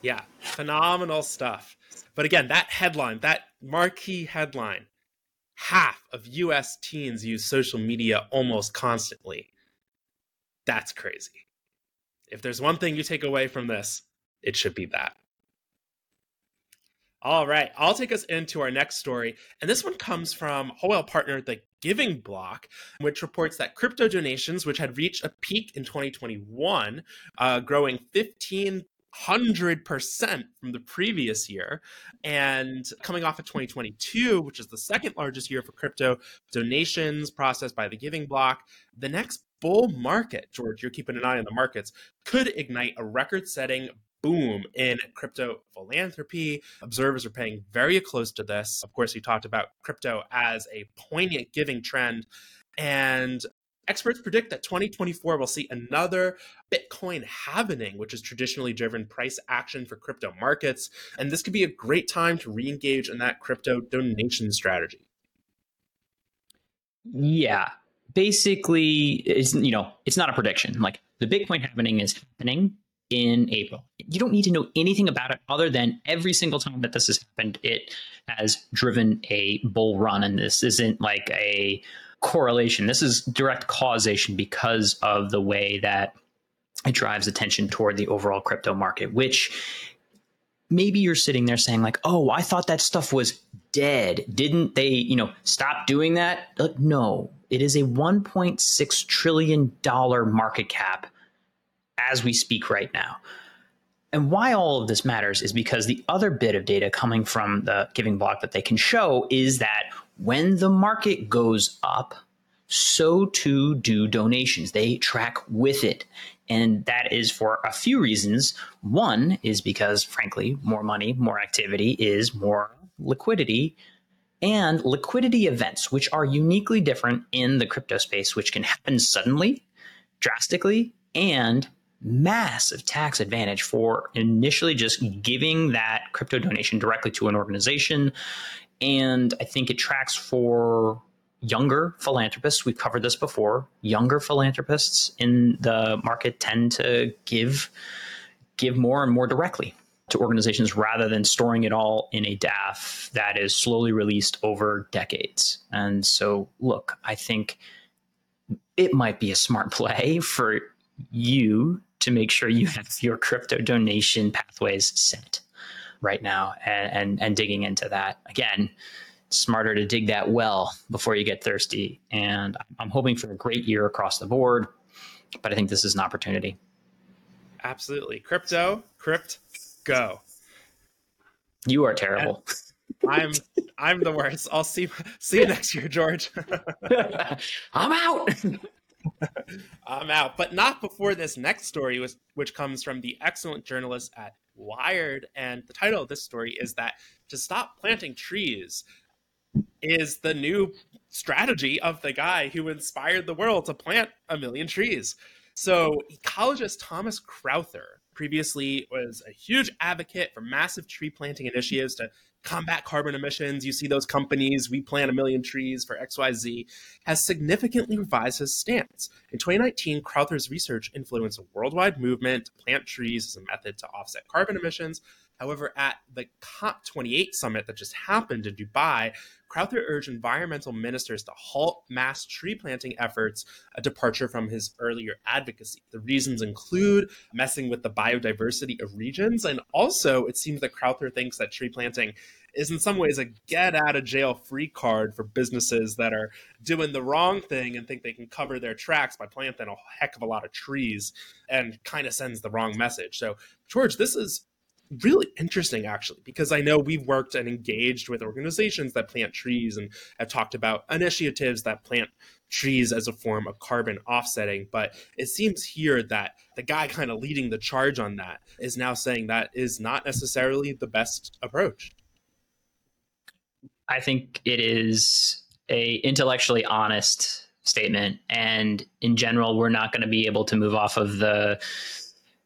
Yeah, 0.02 0.22
phenomenal 0.40 1.24
stuff. 1.24 1.76
But 2.16 2.26
again, 2.26 2.48
that 2.50 2.68
headline, 2.70 3.20
that 3.20 3.42
marquee 3.62 4.26
headline, 4.26 4.86
half 5.60 6.02
of 6.14 6.26
US 6.26 6.78
teens 6.78 7.26
use 7.26 7.44
social 7.44 7.80
media 7.80 8.28
almost 8.32 8.74
constantly. 8.74 9.50
That's 10.66 10.94
crazy. 10.94 11.48
If 12.28 12.42
there's 12.42 12.62
one 12.62 12.78
thing 12.78 12.96
you 12.96 13.04
take 13.04 13.24
away 13.24 13.48
from 13.48 13.68
this, 13.68 14.04
it 14.42 14.56
should 14.56 14.74
be 14.74 14.86
that. 14.88 15.14
All 17.22 17.46
right, 17.46 17.72
I'll 17.78 17.94
take 17.94 18.14
us 18.14 18.24
into 18.26 18.62
our 18.62 18.72
next 18.72 18.98
story. 18.98 19.36
And 19.60 19.70
this 19.70 19.84
one 19.84 19.96
comes 19.96 20.32
from 20.32 20.72
Whole 20.78 21.04
partner, 21.04 21.42
The 21.42 21.62
Giving 21.82 22.22
Block, 22.22 22.70
which 23.02 23.22
reports 23.22 23.58
that 23.58 23.76
crypto 23.76 24.08
donations, 24.08 24.66
which 24.66 24.78
had 24.78 24.98
reached 24.98 25.26
a 25.26 25.34
peak 25.42 25.74
in 25.76 25.84
2021, 25.84 27.04
uh, 27.38 27.60
growing 27.60 28.00
15 28.14 28.86
hundred 29.12 29.86
percent 29.86 30.46
from 30.60 30.72
the 30.72 30.80
previous 30.80 31.50
year, 31.50 31.82
and 32.24 32.86
coming 33.04 33.24
off 33.24 33.40
of 33.40 33.46
2022, 33.46 34.42
which 34.42 34.60
is 34.60 34.68
the 34.68 34.78
second 34.78 35.16
largest 35.18 35.50
year 35.50 35.62
for 35.62 35.72
crypto 35.72 36.18
donations 36.52 37.32
processed 37.32 37.76
by 37.76 37.88
the 37.88 37.98
Giving 37.98 38.26
Block, 38.26 38.62
the 38.98 39.10
next 39.10 39.44
bull 39.62 39.90
market, 39.90 40.48
George, 40.52 40.82
you're 40.82 40.92
keeping 40.92 41.18
an 41.18 41.26
eye 41.26 41.38
on 41.38 41.44
the 41.44 41.54
markets, 41.54 41.92
could 42.26 42.48
ignite 42.56 42.94
a 42.98 43.06
record 43.06 43.48
setting 43.48 43.90
boom 44.22 44.64
in 44.76 44.98
crypto 45.16 45.62
philanthropy. 45.74 46.62
Observers 46.82 47.26
are 47.26 47.30
paying 47.30 47.64
very 47.72 48.00
close 48.00 48.32
to 48.34 48.44
this. 48.44 48.84
Of 48.84 48.94
course, 48.94 49.16
we 49.16 49.22
talked 49.22 49.46
about 49.46 49.68
crypto 49.82 50.24
as 50.32 50.68
a 50.74 50.86
poignant 50.98 51.54
giving 51.54 51.82
trend. 51.82 52.26
And 52.78 53.42
experts 53.90 54.22
predict 54.22 54.52
that 54.52 54.64
2024 54.64 55.38
will 55.38 55.48
see 55.48 55.68
another 55.70 56.38
Bitcoin 56.72 57.26
halvening, 57.26 57.98
which 57.98 58.14
is 58.14 58.22
traditionally 58.22 58.72
driven 58.72 59.06
price 59.06 59.40
action 59.50 59.86
for 59.86 59.96
crypto 59.96 60.34
markets. 60.40 60.90
And 61.18 61.32
this 61.32 61.42
could 61.42 61.54
be 61.54 61.64
a 61.64 61.68
great 61.68 62.08
time 62.08 62.38
to 62.40 62.52
re 62.52 62.70
engage 62.70 63.10
in 63.10 63.18
that 63.18 63.40
crypto 63.40 63.82
donation 63.82 64.52
strategy. 64.52 65.00
Yeah 67.12 67.70
basically 68.14 69.24
it's 69.26 69.54
you 69.54 69.72
know 69.72 69.92
it's 70.06 70.18
not 70.18 70.30
a 70.30 70.34
prediction 70.34 70.80
like 70.82 71.00
the 71.20 71.28
bitcoin 71.28 71.64
halvening 71.66 72.02
is 72.02 72.14
happening 72.14 72.74
in 73.10 73.50
april 73.52 73.84
you 73.98 74.20
don't 74.20 74.32
need 74.32 74.44
to 74.44 74.52
know 74.52 74.68
anything 74.76 75.08
about 75.08 75.32
it 75.32 75.40
other 75.50 75.70
than 75.70 76.02
every 76.06 76.34
single 76.34 76.60
time 76.60 76.82
that 76.82 76.92
this 76.94 77.08
has 77.08 77.20
happened 77.20 77.60
it 77.64 77.94
has 78.28 78.66
driven 78.74 79.20
a 79.30 79.60
bull 79.66 79.98
run 79.98 80.24
and 80.24 80.40
this 80.40 80.64
isn't 80.64 81.00
like 81.02 81.30
a 81.32 81.82
correlation. 82.22 82.88
This 82.88 83.02
is 83.02 83.22
direct 83.24 83.68
causation 83.68 84.36
because 84.36 84.96
of 85.02 85.32
the 85.32 85.42
way 85.42 85.80
that 85.80 86.14
it 86.86 86.94
drives 86.94 87.28
attention 87.28 87.68
toward 87.68 87.98
the 87.98 88.08
overall 88.08 88.40
crypto 88.40 88.74
market 88.74 89.14
which 89.14 89.52
maybe 90.70 91.00
you're 91.00 91.14
sitting 91.14 91.44
there 91.44 91.58
saying 91.58 91.82
like 91.82 92.00
oh 92.06 92.30
i 92.30 92.42
thought 92.42 92.68
that 92.68 92.80
stuff 92.80 93.12
was 93.12 93.42
dead. 93.72 94.26
Didn't 94.34 94.76
they 94.76 94.90
you 94.90 95.16
know 95.16 95.32
stop 95.44 95.88
doing 95.88 96.16
that? 96.16 96.50
Uh, 96.60 96.70
no. 96.78 97.32
It 97.50 97.62
is 97.62 97.76
a 97.76 97.82
1.6 97.82 99.08
trillion 99.08 99.76
dollar 99.82 100.26
market 100.26 100.70
cap 100.70 101.08
as 101.98 102.24
we 102.24 102.34
speak 102.34 102.70
right 102.70 102.94
now. 102.94 103.18
And 104.12 104.32
why 104.32 104.54
all 104.54 104.82
of 104.82 104.88
this 104.88 105.06
matters 105.06 105.42
is 105.42 105.54
because 105.54 105.86
the 105.86 106.04
other 106.08 106.32
bit 106.32 106.56
of 106.56 106.66
data 106.66 106.90
coming 106.90 107.24
from 107.26 107.66
the 107.66 107.90
giving 107.94 108.18
block 108.18 108.42
that 108.42 108.52
they 108.52 108.62
can 108.62 108.78
show 108.78 109.28
is 109.30 109.60
that 109.60 109.84
when 110.22 110.58
the 110.58 110.70
market 110.70 111.30
goes 111.30 111.80
up 111.84 112.16
so 112.68 113.26
too 113.28 113.76
do 113.76 114.08
donations 114.08 114.72
they 114.74 114.98
track 114.98 115.38
with 115.50 115.84
it 115.84 116.06
and 116.50 116.84
that 116.86 117.14
is 117.14 117.32
for 117.32 117.60
a 117.64 117.72
few 117.72 118.00
reasons. 118.00 118.56
One 118.82 119.38
is 119.44 119.62
because, 119.62 120.04
frankly, 120.04 120.58
more 120.64 120.84
money, 120.84 121.14
more 121.14 121.40
activity 121.40 121.92
is 121.92 122.34
more 122.34 122.76
liquidity 122.98 123.78
and 124.42 124.84
liquidity 124.84 125.48
events, 125.48 125.92
which 125.92 126.10
are 126.12 126.26
uniquely 126.26 126.82
different 126.82 127.24
in 127.32 127.60
the 127.60 127.66
crypto 127.66 127.98
space, 127.98 128.36
which 128.36 128.52
can 128.52 128.64
happen 128.64 128.98
suddenly, 128.98 129.64
drastically, 130.20 130.94
and 131.14 131.68
massive 132.02 132.86
tax 132.86 133.20
advantage 133.20 133.62
for 133.62 134.10
initially 134.16 134.74
just 134.74 135.04
giving 135.22 135.74
that 135.74 136.04
crypto 136.14 136.40
donation 136.40 136.80
directly 136.80 137.12
to 137.12 137.28
an 137.28 137.36
organization. 137.36 138.12
And 138.82 139.34
I 139.40 139.44
think 139.44 139.70
it 139.70 139.78
tracks 139.78 140.16
for 140.16 141.02
younger 141.42 141.96
philanthropists, 142.00 142.66
we've 142.66 142.78
covered 142.78 143.02
this 143.02 143.16
before, 143.16 143.68
younger 143.82 144.20
philanthropists 144.20 145.12
in 145.18 145.58
the 145.62 146.00
market 146.04 146.40
tend 146.40 146.72
to 146.74 147.14
give 147.26 147.70
give 148.58 148.76
more 148.76 149.04
and 149.04 149.14
more 149.14 149.26
directly 149.26 149.74
to 150.10 150.18
organizations 150.18 150.76
rather 150.76 151.08
than 151.08 151.24
storing 151.24 151.64
it 151.64 151.72
all 151.72 152.10
in 152.12 152.26
a 152.26 152.36
DAF 152.36 153.10
that 153.12 153.38
is 153.38 153.56
slowly 153.56 153.92
released 153.92 154.38
over 154.44 154.90
decades. 154.92 155.60
And 155.72 156.06
so, 156.06 156.50
look, 156.60 156.98
I 157.04 157.16
think 157.16 157.58
it 158.76 158.94
might 158.94 159.20
be 159.20 159.32
a 159.32 159.36
smart 159.36 159.72
play 159.80 160.20
for 160.20 160.60
you 161.12 161.82
to 162.00 162.12
make 162.12 162.32
sure 162.32 162.50
you 162.50 162.68
have 162.68 162.90
your 163.02 163.18
crypto 163.18 163.60
donation 163.60 164.32
pathways 164.32 164.92
set 165.00 165.40
right 166.02 166.22
now 166.22 166.54
and, 166.66 166.92
and, 166.92 167.22
and 167.22 167.36
digging 167.36 167.64
into 167.64 167.90
that. 167.90 168.20
Again, 168.28 168.70
smarter 169.30 169.76
to 169.76 169.86
dig 169.86 170.08
that 170.08 170.30
well 170.30 170.74
before 170.90 171.16
you 171.16 171.24
get 171.24 171.44
thirsty. 171.44 172.02
And 172.12 172.58
I'm 172.80 172.90
hoping 172.90 173.16
for 173.16 173.32
a 173.32 173.36
great 173.36 173.66
year 173.66 173.86
across 173.86 174.20
the 174.20 174.26
board, 174.26 174.68
but 175.42 175.52
I 175.52 175.56
think 175.56 175.70
this 175.70 175.86
is 175.86 175.94
an 175.96 176.02
opportunity. 176.02 176.58
Absolutely. 177.64 178.20
Crypto, 178.20 178.84
crypt, 178.98 179.40
go. 179.84 180.22
You 181.68 181.84
are 181.84 181.94
terrible. 181.94 182.44
I'm 183.08 183.32
I'm 183.78 184.02
the 184.02 184.12
worst. 184.12 184.48
I'll 184.52 184.64
see 184.64 184.90
see 185.20 185.40
you 185.40 185.48
next 185.48 185.76
year, 185.76 185.88
George. 185.88 186.32
I'm 187.74 187.92
out. 187.92 188.30
I'm 189.88 190.10
out, 190.10 190.38
but 190.38 190.54
not 190.54 190.82
before 190.82 191.16
this 191.16 191.38
next 191.38 191.68
story, 191.68 192.00
was, 192.00 192.18
which 192.36 192.54
comes 192.54 192.84
from 192.84 193.02
the 193.02 193.18
excellent 193.22 193.66
journalist 193.66 194.12
at 194.18 194.36
Wired. 194.56 195.28
And 195.36 195.64
the 195.68 195.74
title 195.74 196.02
of 196.02 196.10
this 196.10 196.24
story 196.24 196.58
is 196.60 196.74
that 196.76 196.94
to 197.30 197.38
stop 197.38 197.80
planting 197.80 198.16
trees, 198.16 198.84
is 199.82 200.20
the 200.20 200.34
new 200.34 200.74
strategy 201.10 201.82
of 201.82 202.02
the 202.02 202.14
guy 202.14 202.50
who 202.50 202.70
inspired 202.70 203.26
the 203.26 203.34
world 203.34 203.66
to 203.66 203.74
plant 203.74 204.10
a 204.30 204.38
million 204.38 204.68
trees. 204.68 205.16
So, 205.56 205.98
ecologist 206.12 206.78
Thomas 206.80 207.20
Crowther 207.20 208.02
previously 208.14 208.88
was 208.92 209.24
a 209.28 209.32
huge 209.32 209.72
advocate 209.80 210.32
for 210.34 210.42
massive 210.42 210.88
tree 210.88 211.10
planting 211.10 211.48
initiatives 211.48 211.96
to 211.96 212.10
combat 212.44 212.86
carbon 212.86 213.16
emissions. 213.16 213.66
You 213.66 213.72
see 213.74 213.88
those 213.88 214.06
companies, 214.06 214.70
we 214.70 214.82
plant 214.82 215.10
a 215.10 215.14
million 215.14 215.44
trees 215.44 215.86
for 215.86 215.98
XYZ, 215.98 216.66
has 217.06 217.24
significantly 217.24 217.98
revised 217.98 218.40
his 218.40 218.56
stance. 218.56 219.10
In 219.32 219.40
2019, 219.40 220.02
Crowther's 220.02 220.50
research 220.50 220.92
influenced 220.96 221.40
a 221.40 221.46
worldwide 221.54 222.00
movement 222.00 222.46
to 222.46 222.52
plant 222.64 222.86
trees 222.86 223.28
as 223.28 223.36
a 223.36 223.46
method 223.46 223.78
to 223.80 223.88
offset 223.88 224.28
carbon 224.28 224.58
emissions. 224.58 225.02
However, 225.40 225.74
at 225.78 225.96
the 226.14 226.28
COP28 226.42 227.30
summit 227.34 227.68
that 227.68 227.78
just 227.78 227.94
happened 227.94 228.46
in 228.46 228.56
Dubai, 228.56 229.14
Crowther 229.48 229.84
urged 229.88 230.10
environmental 230.10 230.72
ministers 230.72 231.24
to 231.24 231.32
halt 231.36 231.84
mass 231.90 232.24
tree 232.26 232.54
planting 232.54 232.94
efforts, 233.00 233.46
a 233.76 233.82
departure 233.82 234.28
from 234.28 234.50
his 234.50 234.76
earlier 234.80 235.16
advocacy. 235.26 235.82
The 235.92 236.00
reasons 236.00 236.44
include 236.44 237.10
messing 237.34 237.68
with 237.70 237.82
the 237.82 237.90
biodiversity 237.90 238.80
of 238.82 238.96
regions, 238.96 239.46
and 239.46 239.60
also 239.74 240.26
it 240.26 240.38
seems 240.38 240.62
that 240.62 240.74
Crowther 240.74 241.10
thinks 241.10 241.38
that 241.38 241.52
tree 241.52 241.70
planting 241.70 242.14
is 242.54 242.72
in 242.72 242.80
some 242.80 242.98
ways 242.98 243.18
a 243.18 243.26
get 243.48 243.76
out 243.76 243.96
of 243.96 244.04
jail 244.04 244.34
free 244.34 244.68
card 244.68 245.16
for 245.16 245.24
businesses 245.24 245.96
that 245.98 246.14
are 246.14 246.32
doing 246.64 246.94
the 246.94 247.04
wrong 247.04 247.42
thing 247.42 247.78
and 247.78 247.88
think 247.88 248.04
they 248.04 248.14
can 248.14 248.28
cover 248.28 248.60
their 248.60 248.74
tracks 248.74 249.16
by 249.16 249.26
planting 249.26 249.68
a 249.68 249.76
heck 250.00 250.16
of 250.16 250.22
a 250.22 250.26
lot 250.26 250.46
of 250.46 250.52
trees 250.52 251.14
and 251.50 251.84
kind 251.84 252.06
of 252.06 252.14
sends 252.14 252.42
the 252.42 252.50
wrong 252.50 252.78
message. 252.78 253.18
So, 253.18 253.36
George, 253.68 253.98
this 253.98 254.16
is 254.16 254.46
really 255.04 255.28
interesting 255.38 255.86
actually 255.86 256.20
because 256.24 256.52
i 256.52 256.62
know 256.62 256.80
we've 256.80 257.06
worked 257.06 257.36
and 257.36 257.48
engaged 257.48 258.10
with 258.10 258.24
organizations 258.24 258.94
that 258.94 259.08
plant 259.08 259.32
trees 259.32 259.78
and 259.78 259.92
have 260.18 260.28
talked 260.28 260.56
about 260.56 260.84
initiatives 260.90 261.62
that 261.62 261.84
plant 261.84 262.10
trees 262.50 262.92
as 262.92 263.08
a 263.08 263.14
form 263.14 263.48
of 263.48 263.60
carbon 263.60 264.00
offsetting. 264.08 264.68
But 264.72 264.96
it 265.18 265.28
seems 265.28 265.64
here 265.64 266.04
that 266.04 266.34
the 266.56 266.64
guy 266.64 266.88
kind 266.88 267.12
of 267.12 267.20
leading 267.20 267.50
the 267.50 267.58
charge 267.58 268.00
on 268.00 268.18
that 268.18 268.42
is 268.60 268.78
now 268.78 268.94
saying 268.94 269.28
that 269.28 269.50
is 269.54 269.80
not 269.80 270.06
necessarily 270.06 270.74
the 270.74 270.88
best 270.88 271.38
approach. 271.42 271.92
I 273.88 274.00
think 274.00 274.42
it 274.46 274.60
is 274.60 275.44
a 275.70 275.96
intellectually 275.96 276.66
honest 276.66 277.48
statement. 277.64 278.18
And 278.30 278.84
in 279.02 279.16
general 279.16 279.58
we're 279.58 279.70
not 279.70 279.92
going 279.92 280.02
to 280.02 280.08
be 280.08 280.26
able 280.26 280.46
to 280.46 280.56
move 280.56 280.74
off 280.74 280.98
of 280.98 281.18
the 281.18 281.60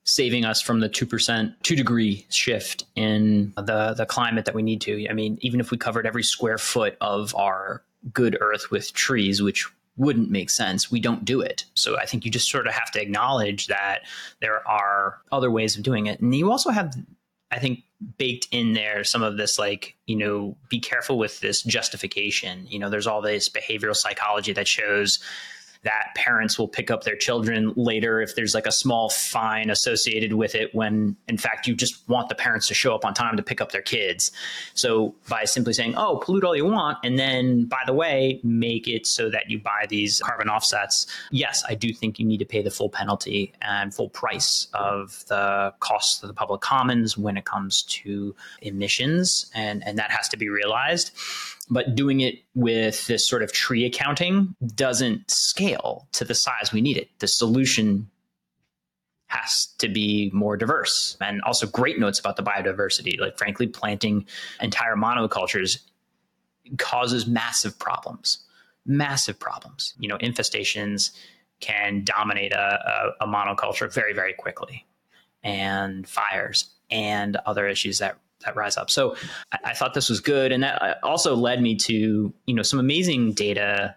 saving 0.06 0.46
us 0.46 0.62
from 0.62 0.80
the 0.80 0.90
2% 0.90 1.54
2 1.64 1.76
degree 1.76 2.26
shift 2.30 2.86
in 2.96 3.54
the 3.56 3.94
the 3.96 4.06
climate 4.06 4.46
that 4.46 4.56
we 4.56 4.62
need 4.62 4.82
to. 4.82 5.08
I 5.10 5.14
mean 5.14 5.38
even 5.42 5.60
if 5.60 5.72
we 5.72 5.78
covered 5.78 6.06
every 6.06 6.24
square 6.24 6.58
foot 6.58 6.98
of 7.02 7.34
our 7.36 7.84
good 8.12 8.38
earth 8.42 8.70
with 8.70 8.94
trees 8.94 9.42
which 9.42 9.68
wouldn't 9.96 10.30
make 10.30 10.50
sense 10.50 10.92
we 10.92 11.00
don't 11.00 11.24
do 11.24 11.40
it. 11.40 11.66
So 11.74 11.98
i 11.98 12.06
think 12.06 12.26
you 12.26 12.32
just 12.32 12.50
sort 12.50 12.68
of 12.68 12.74
have 12.74 12.92
to 12.92 13.02
acknowledge 13.02 13.68
that 13.68 14.02
there 14.42 14.68
are 14.68 15.20
other 15.32 15.52
ways 15.52 15.78
of 15.78 15.84
doing 15.84 16.08
it. 16.08 16.20
And 16.20 16.36
you 16.36 16.52
also 16.52 16.70
have 16.70 16.94
i 17.52 17.60
think 17.60 17.84
baked 18.18 18.48
in 18.52 18.74
there 18.74 19.06
some 19.06 19.24
of 19.24 19.38
this 19.38 19.58
like 19.58 19.96
you 20.08 20.16
know 20.18 20.58
be 20.68 20.80
careful 20.80 21.18
with 21.18 21.40
this 21.40 21.64
justification. 21.64 22.68
You 22.68 22.80
know 22.80 22.90
there's 22.90 23.08
all 23.08 23.22
this 23.22 23.48
behavioral 23.48 23.96
psychology 23.96 24.52
that 24.54 24.68
shows 24.68 25.20
that 25.84 26.14
parents 26.16 26.58
will 26.58 26.68
pick 26.68 26.90
up 26.90 27.04
their 27.04 27.16
children 27.16 27.74
later 27.76 28.22
if 28.22 28.36
there's 28.36 28.56
like 28.56 28.66
a 28.66 28.72
small 28.72 29.10
fine 29.10 29.70
associated 29.70 30.34
with 30.34 30.56
it 30.56 30.74
when 30.74 31.16
in 31.28 31.38
fact 31.38 31.68
you 31.68 31.76
just 31.76 32.08
want 32.10 32.30
the 32.30 32.36
parents 32.36 32.68
to 32.68 32.74
show 32.74 32.96
up 32.96 33.06
on 33.06 33.14
time 33.14 33.38
to 33.38 33.44
pick 33.44 33.62
up 33.62 33.72
their 33.72 33.82
kids. 33.82 34.32
So 34.74 35.16
by 35.30 35.46
simply 35.46 35.74
saying 35.74 35.96
oh 35.98 36.20
pollute 36.24 36.44
all 36.44 36.56
you 36.56 36.66
want 36.66 36.98
and 37.04 37.18
then 37.18 37.66
by 37.66 37.82
the 37.86 37.94
way 37.94 38.40
make 38.44 38.88
it 38.88 39.06
so 39.06 39.30
that 39.30 39.50
you 39.50 39.60
buy 39.60 39.86
these 39.90 40.20
carbon 40.22 40.50
offsets 40.50 41.08
yes 41.32 41.64
i 41.68 41.76
do 41.76 41.94
think 41.94 42.20
you 42.20 42.26
need 42.26 42.38
to 42.38 42.46
pay 42.46 42.62
the 42.62 42.72
full 42.72 42.90
penalty 42.90 43.54
and 43.62 43.94
full 43.94 44.10
price 44.10 44.68
of 44.74 45.24
the 45.28 45.74
costs 45.80 46.22
of 46.22 46.28
the 46.28 46.34
public 46.34 46.62
commons 46.62 47.18
when 47.18 47.38
it 47.38 47.46
comes 47.46 47.84
to 47.84 48.36
emissions 48.62 49.52
and 49.54 49.86
and 49.86 49.98
that 49.98 50.12
has 50.12 50.28
to 50.30 50.38
be 50.38 50.50
realized 50.50 51.12
but 51.74 51.96
doing 51.96 52.20
it 52.22 52.36
with 52.54 53.08
this 53.08 53.28
sort 53.28 53.42
of 53.42 53.52
tree 53.52 53.84
accounting 53.84 54.56
doesn't 54.76 55.30
scale 55.30 56.08
to 56.12 56.24
the 56.24 56.36
size 56.36 56.72
we 56.72 56.82
need 56.82 56.98
it. 56.98 57.10
The 57.20 57.28
solution 57.28 58.10
has 59.28 59.66
to 59.80 59.90
be 59.90 60.30
more 60.32 60.56
diverse 60.56 61.18
and 61.20 61.42
also 61.42 61.66
great 61.66 62.00
notes 62.00 62.20
about 62.20 62.36
the 62.36 62.44
biodiversity. 62.44 63.20
Like, 63.20 63.40
frankly, 63.40 63.66
planting 63.66 64.28
entire 64.62 64.96
monocultures 64.96 65.80
causes 66.78 67.26
massive 67.26 67.80
problems, 67.80 68.46
massive 68.86 69.40
problems. 69.40 69.96
You 69.98 70.10
know, 70.10 70.18
infestations 70.20 71.10
can 71.60 72.04
dominate 72.04 72.52
a, 72.52 73.16
a, 73.20 73.26
a 73.26 73.28
monoculture 73.28 73.92
very, 73.92 74.14
very 74.14 74.34
quickly, 74.34 74.86
and 75.42 76.08
fires 76.08 76.70
and 76.92 77.38
other 77.48 77.68
issues 77.68 77.98
that 77.98 78.20
that 78.44 78.56
rise 78.56 78.78
up. 78.78 78.90
So 78.90 79.16
I, 79.52 79.60
I 79.66 79.74
thought 79.74 79.94
this 79.94 80.10
was 80.10 80.20
good, 80.20 80.52
and 80.52 80.64
that 80.64 80.82
uh, 80.82 80.96
also 81.04 81.36
led 81.36 81.62
me 81.62 81.76
to 81.76 82.34
you 82.46 82.54
know 82.54 82.64
some 82.64 82.80
amazing 82.80 83.34
data 83.34 83.96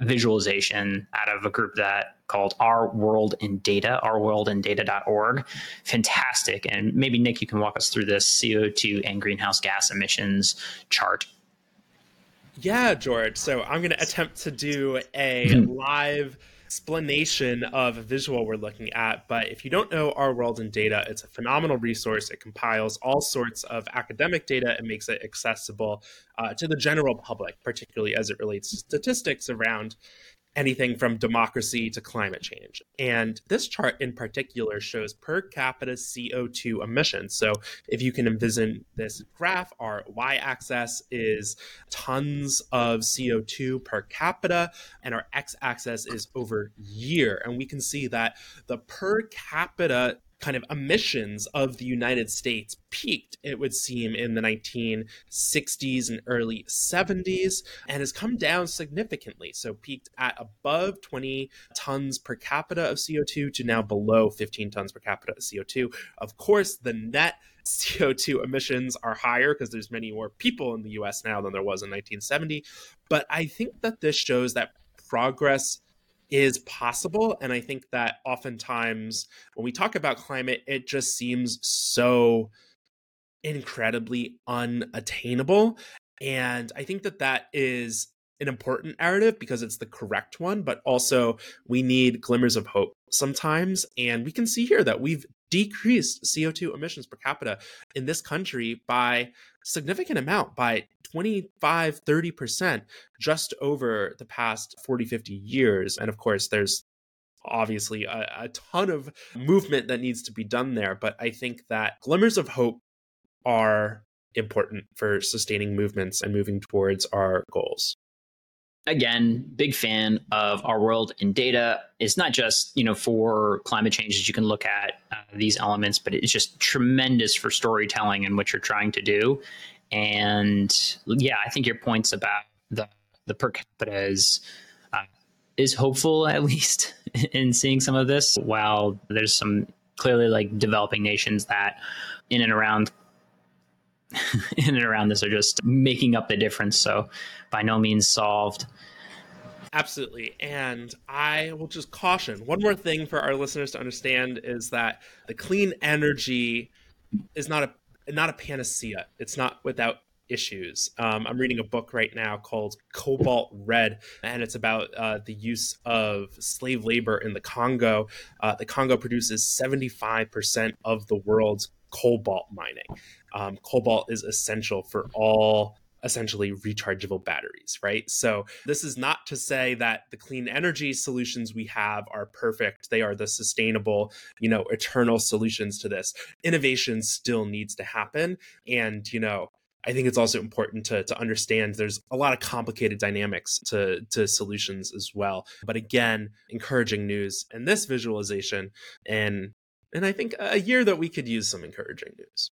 visualization 0.00 1.06
out 1.14 1.28
of 1.28 1.44
a 1.44 1.50
group 1.50 1.74
that 1.76 2.16
called 2.28 2.54
Our 2.60 2.88
World 2.88 3.34
in 3.40 3.58
Data, 3.58 4.00
ourworldindata.org. 4.02 5.46
Fantastic. 5.84 6.66
And 6.68 6.94
maybe 6.94 7.18
Nick, 7.18 7.40
you 7.40 7.46
can 7.46 7.60
walk 7.60 7.76
us 7.76 7.88
through 7.88 8.06
this 8.06 8.28
CO2 8.40 9.02
and 9.04 9.22
greenhouse 9.22 9.60
gas 9.60 9.90
emissions 9.90 10.56
chart. 10.90 11.26
Yeah, 12.60 12.94
George. 12.94 13.36
So 13.36 13.62
I'm 13.62 13.80
going 13.80 13.90
to 13.90 14.02
attempt 14.02 14.36
to 14.42 14.50
do 14.50 15.00
a 15.14 15.54
live 15.54 16.38
explanation 16.66 17.62
of 17.62 17.96
a 17.96 18.02
visual 18.02 18.44
we're 18.44 18.56
looking 18.56 18.92
at. 18.92 19.28
But 19.28 19.48
if 19.48 19.64
you 19.64 19.70
don't 19.70 19.88
know 19.92 20.10
Our 20.12 20.34
World 20.34 20.58
in 20.58 20.70
Data, 20.70 21.04
it's 21.08 21.22
a 21.22 21.28
phenomenal 21.28 21.76
resource. 21.76 22.28
It 22.30 22.40
compiles 22.40 22.96
all 23.02 23.20
sorts 23.20 23.62
of 23.62 23.86
academic 23.92 24.48
data 24.48 24.74
and 24.76 24.84
makes 24.88 25.08
it 25.08 25.20
accessible 25.22 26.02
uh, 26.38 26.54
to 26.54 26.66
the 26.66 26.74
general 26.74 27.14
public, 27.14 27.54
particularly 27.62 28.16
as 28.16 28.30
it 28.30 28.38
relates 28.40 28.70
to 28.70 28.78
statistics 28.78 29.48
around 29.48 29.94
anything 30.56 30.96
from 30.96 31.18
democracy 31.18 31.90
to 31.90 32.00
climate 32.00 32.42
change. 32.42 32.82
And 32.98 33.40
this 33.48 33.68
chart 33.68 34.00
in 34.00 34.14
particular 34.14 34.80
shows 34.80 35.12
per 35.12 35.42
capita 35.42 35.92
CO2 35.92 36.82
emissions. 36.82 37.34
So 37.34 37.52
if 37.88 38.00
you 38.00 38.10
can 38.10 38.26
envision 38.26 38.84
this 38.96 39.22
graph, 39.34 39.72
our 39.78 40.04
y 40.08 40.36
axis 40.36 41.02
is 41.10 41.56
tons 41.90 42.62
of 42.72 43.00
CO2 43.00 43.84
per 43.84 44.02
capita, 44.02 44.70
and 45.02 45.14
our 45.14 45.26
x 45.32 45.54
axis 45.60 46.06
is 46.06 46.28
over 46.34 46.72
year. 46.78 47.42
And 47.44 47.58
we 47.58 47.66
can 47.66 47.80
see 47.80 48.06
that 48.08 48.36
the 48.66 48.78
per 48.78 49.22
capita 49.28 50.18
kind 50.40 50.56
of 50.56 50.64
emissions 50.70 51.46
of 51.48 51.78
the 51.78 51.84
United 51.84 52.30
States 52.30 52.76
peaked, 52.90 53.36
it 53.42 53.58
would 53.58 53.74
seem, 53.74 54.14
in 54.14 54.34
the 54.34 54.40
1960s 54.40 56.10
and 56.10 56.20
early 56.26 56.64
70s 56.68 57.62
and 57.88 58.00
has 58.00 58.12
come 58.12 58.36
down 58.36 58.66
significantly. 58.66 59.52
So, 59.54 59.74
peaked 59.74 60.08
at 60.18 60.36
above 60.38 61.00
20 61.00 61.50
tons 61.74 62.18
per 62.18 62.34
capita 62.34 62.88
of 62.88 62.98
CO2 62.98 63.52
to 63.54 63.64
now 63.64 63.82
below 63.82 64.30
15 64.30 64.70
tons 64.70 64.92
per 64.92 65.00
capita 65.00 65.32
of 65.32 65.38
CO2. 65.38 65.92
Of 66.18 66.36
course, 66.36 66.76
the 66.76 66.92
net 66.92 67.34
CO2 67.66 68.44
emissions 68.44 68.96
are 69.02 69.14
higher 69.14 69.52
because 69.52 69.70
there's 69.70 69.90
many 69.90 70.12
more 70.12 70.30
people 70.30 70.74
in 70.74 70.82
the 70.82 70.90
US 70.90 71.24
now 71.24 71.40
than 71.40 71.52
there 71.52 71.62
was 71.62 71.82
in 71.82 71.90
1970. 71.90 72.64
But 73.08 73.26
I 73.28 73.46
think 73.46 73.80
that 73.80 74.00
this 74.00 74.16
shows 74.16 74.54
that 74.54 74.70
progress 75.08 75.80
is 76.30 76.58
possible. 76.58 77.36
And 77.40 77.52
I 77.52 77.60
think 77.60 77.84
that 77.92 78.16
oftentimes 78.24 79.26
when 79.54 79.64
we 79.64 79.72
talk 79.72 79.94
about 79.94 80.16
climate, 80.16 80.62
it 80.66 80.86
just 80.86 81.16
seems 81.16 81.58
so 81.62 82.50
incredibly 83.42 84.36
unattainable. 84.46 85.78
And 86.20 86.72
I 86.74 86.82
think 86.82 87.02
that 87.04 87.20
that 87.20 87.46
is 87.52 88.08
an 88.40 88.48
important 88.48 88.96
narrative 88.98 89.38
because 89.38 89.62
it's 89.62 89.78
the 89.78 89.86
correct 89.86 90.40
one, 90.40 90.62
but 90.62 90.80
also 90.84 91.38
we 91.66 91.82
need 91.82 92.20
glimmers 92.20 92.56
of 92.56 92.66
hope 92.66 92.92
sometimes. 93.10 93.86
And 93.96 94.24
we 94.24 94.32
can 94.32 94.46
see 94.46 94.66
here 94.66 94.84
that 94.84 95.00
we've 95.00 95.24
decreased 95.50 96.24
CO2 96.24 96.74
emissions 96.74 97.06
per 97.06 97.16
capita 97.16 97.58
in 97.94 98.06
this 98.06 98.20
country 98.20 98.82
by 98.86 99.30
significant 99.64 100.18
amount 100.18 100.56
by 100.56 100.86
25 101.10 102.04
30% 102.04 102.82
just 103.20 103.54
over 103.60 104.14
the 104.18 104.24
past 104.24 104.74
40 104.84 105.04
50 105.04 105.32
years. 105.32 105.98
And 105.98 106.08
of 106.08 106.16
course 106.16 106.48
there's 106.48 106.84
obviously 107.44 108.04
a, 108.04 108.28
a, 108.38 108.48
ton 108.48 108.90
of 108.90 109.12
movement 109.36 109.88
that 109.88 110.00
needs 110.00 110.20
to 110.20 110.32
be 110.32 110.42
done 110.42 110.74
there 110.74 110.96
but 110.96 111.14
i 111.20 111.30
think 111.30 111.62
that 111.68 111.92
glimmers 112.00 112.36
of 112.36 112.48
hope 112.48 112.80
are 113.44 114.04
important 114.36 114.84
for 114.94 115.20
sustaining 115.20 115.74
movements 115.74 116.22
and 116.22 116.32
moving 116.32 116.60
towards 116.60 117.06
our 117.06 117.44
goals. 117.50 117.96
Again 118.88 119.44
big 119.56 119.74
fan 119.74 120.20
of 120.30 120.64
our 120.64 120.80
world 120.80 121.12
in 121.18 121.32
data. 121.32 121.80
It's 121.98 122.16
not 122.16 122.32
just 122.32 122.70
you 122.76 122.84
know 122.84 122.94
for 122.94 123.60
climate 123.64 123.92
change 123.92 124.16
that 124.16 124.28
you 124.28 124.34
can 124.34 124.44
look 124.44 124.64
at 124.64 125.00
uh, 125.10 125.16
these 125.34 125.56
elements 125.56 125.98
but 125.98 126.14
it's 126.14 126.30
just 126.30 126.60
tremendous 126.60 127.34
for 127.34 127.50
storytelling 127.50 128.24
and 128.24 128.36
what 128.36 128.52
you're 128.52 128.60
trying 128.60 128.92
to 128.92 129.02
do 129.02 129.42
and 129.92 130.98
yeah 131.06 131.36
i 131.44 131.50
think 131.50 131.66
your 131.66 131.76
points 131.76 132.12
about 132.12 132.42
the 132.70 132.88
the 133.26 133.34
per 133.34 133.50
capita 133.50 134.06
is 134.06 134.40
uh, 134.92 135.02
is 135.56 135.74
hopeful 135.74 136.26
at 136.26 136.42
least 136.44 136.94
in 137.32 137.52
seeing 137.52 137.80
some 137.80 137.94
of 137.94 138.06
this. 138.06 138.36
While 138.42 138.98
there's 139.08 139.34
some 139.34 139.66
clearly 139.96 140.28
like 140.28 140.58
developing 140.58 141.02
nations 141.02 141.46
that 141.46 141.78
in 142.30 142.42
and 142.42 142.52
around 142.52 142.90
in 144.56 144.74
and 144.74 144.84
around 144.84 145.08
this 145.08 145.22
are 145.22 145.30
just 145.30 145.64
making 145.64 146.14
up 146.14 146.28
the 146.28 146.36
difference. 146.36 146.76
So 146.76 147.08
by 147.50 147.62
no 147.62 147.78
means 147.78 148.08
solved. 148.08 148.66
Absolutely. 149.72 150.34
And 150.40 150.94
I 151.08 151.52
will 151.52 151.66
just 151.66 151.90
caution 151.90 152.46
one 152.46 152.62
more 152.62 152.74
thing 152.74 153.04
for 153.04 153.20
our 153.20 153.34
listeners 153.34 153.72
to 153.72 153.78
understand 153.78 154.40
is 154.42 154.70
that 154.70 155.02
the 155.26 155.34
clean 155.34 155.74
energy 155.82 156.70
is 157.34 157.48
not 157.48 157.62
a 157.62 157.72
not 158.08 158.30
a 158.30 158.32
panacea. 158.32 159.06
It's 159.18 159.36
not 159.36 159.60
without 159.64 159.96
issues. 160.28 160.90
Um, 160.98 161.26
I'm 161.26 161.38
reading 161.38 161.58
a 161.58 161.64
book 161.64 161.92
right 161.92 162.12
now 162.14 162.36
called 162.36 162.76
Cobalt 162.92 163.50
Red, 163.52 164.00
and 164.22 164.42
it's 164.42 164.54
about 164.54 164.88
uh, 164.94 165.18
the 165.24 165.34
use 165.34 165.78
of 165.84 166.28
slave 166.38 166.84
labor 166.84 167.18
in 167.18 167.32
the 167.32 167.40
Congo. 167.40 168.08
Uh, 168.40 168.54
the 168.54 168.64
Congo 168.66 168.96
produces 168.96 169.42
75% 169.42 170.72
of 170.84 171.06
the 171.06 171.16
world's 171.16 171.70
cobalt 171.90 172.46
mining. 172.52 172.84
Um, 173.34 173.58
cobalt 173.62 174.10
is 174.10 174.22
essential 174.22 174.82
for 174.82 175.08
all 175.14 175.76
essentially 176.02 176.52
rechargeable 176.52 177.24
batteries, 177.24 177.78
right? 177.82 178.08
So, 178.10 178.46
this 178.64 178.84
is 178.84 178.96
not 178.96 179.26
to 179.26 179.36
say 179.36 179.74
that 179.74 180.02
the 180.10 180.16
clean 180.16 180.48
energy 180.48 180.92
solutions 180.92 181.54
we 181.54 181.66
have 181.66 182.04
are 182.12 182.26
perfect. 182.26 182.90
They 182.90 183.02
are 183.02 183.14
the 183.14 183.26
sustainable, 183.26 184.12
you 184.40 184.48
know, 184.48 184.64
eternal 184.70 185.18
solutions 185.18 185.78
to 185.80 185.88
this. 185.88 186.14
Innovation 186.44 187.02
still 187.02 187.44
needs 187.44 187.74
to 187.76 187.84
happen. 187.84 188.38
And, 188.66 189.10
you 189.12 189.20
know, 189.20 189.50
I 189.86 189.92
think 189.92 190.08
it's 190.08 190.18
also 190.18 190.40
important 190.40 190.84
to, 190.86 191.04
to 191.04 191.18
understand 191.18 191.76
there's 191.76 192.00
a 192.10 192.16
lot 192.16 192.32
of 192.32 192.40
complicated 192.40 192.98
dynamics 192.98 193.60
to, 193.66 194.00
to 194.10 194.26
solutions 194.26 194.92
as 194.94 195.12
well. 195.14 195.46
But 195.64 195.76
again, 195.76 196.30
encouraging 196.50 197.06
news 197.06 197.46
and 197.52 197.68
this 197.68 197.84
visualization 197.84 198.72
and 199.06 199.52
and 199.92 200.04
I 200.04 200.12
think 200.12 200.34
a 200.38 200.58
year 200.58 200.84
that 200.84 200.98
we 200.98 201.08
could 201.08 201.28
use 201.28 201.48
some 201.48 201.64
encouraging 201.64 202.12
news. 202.18 202.50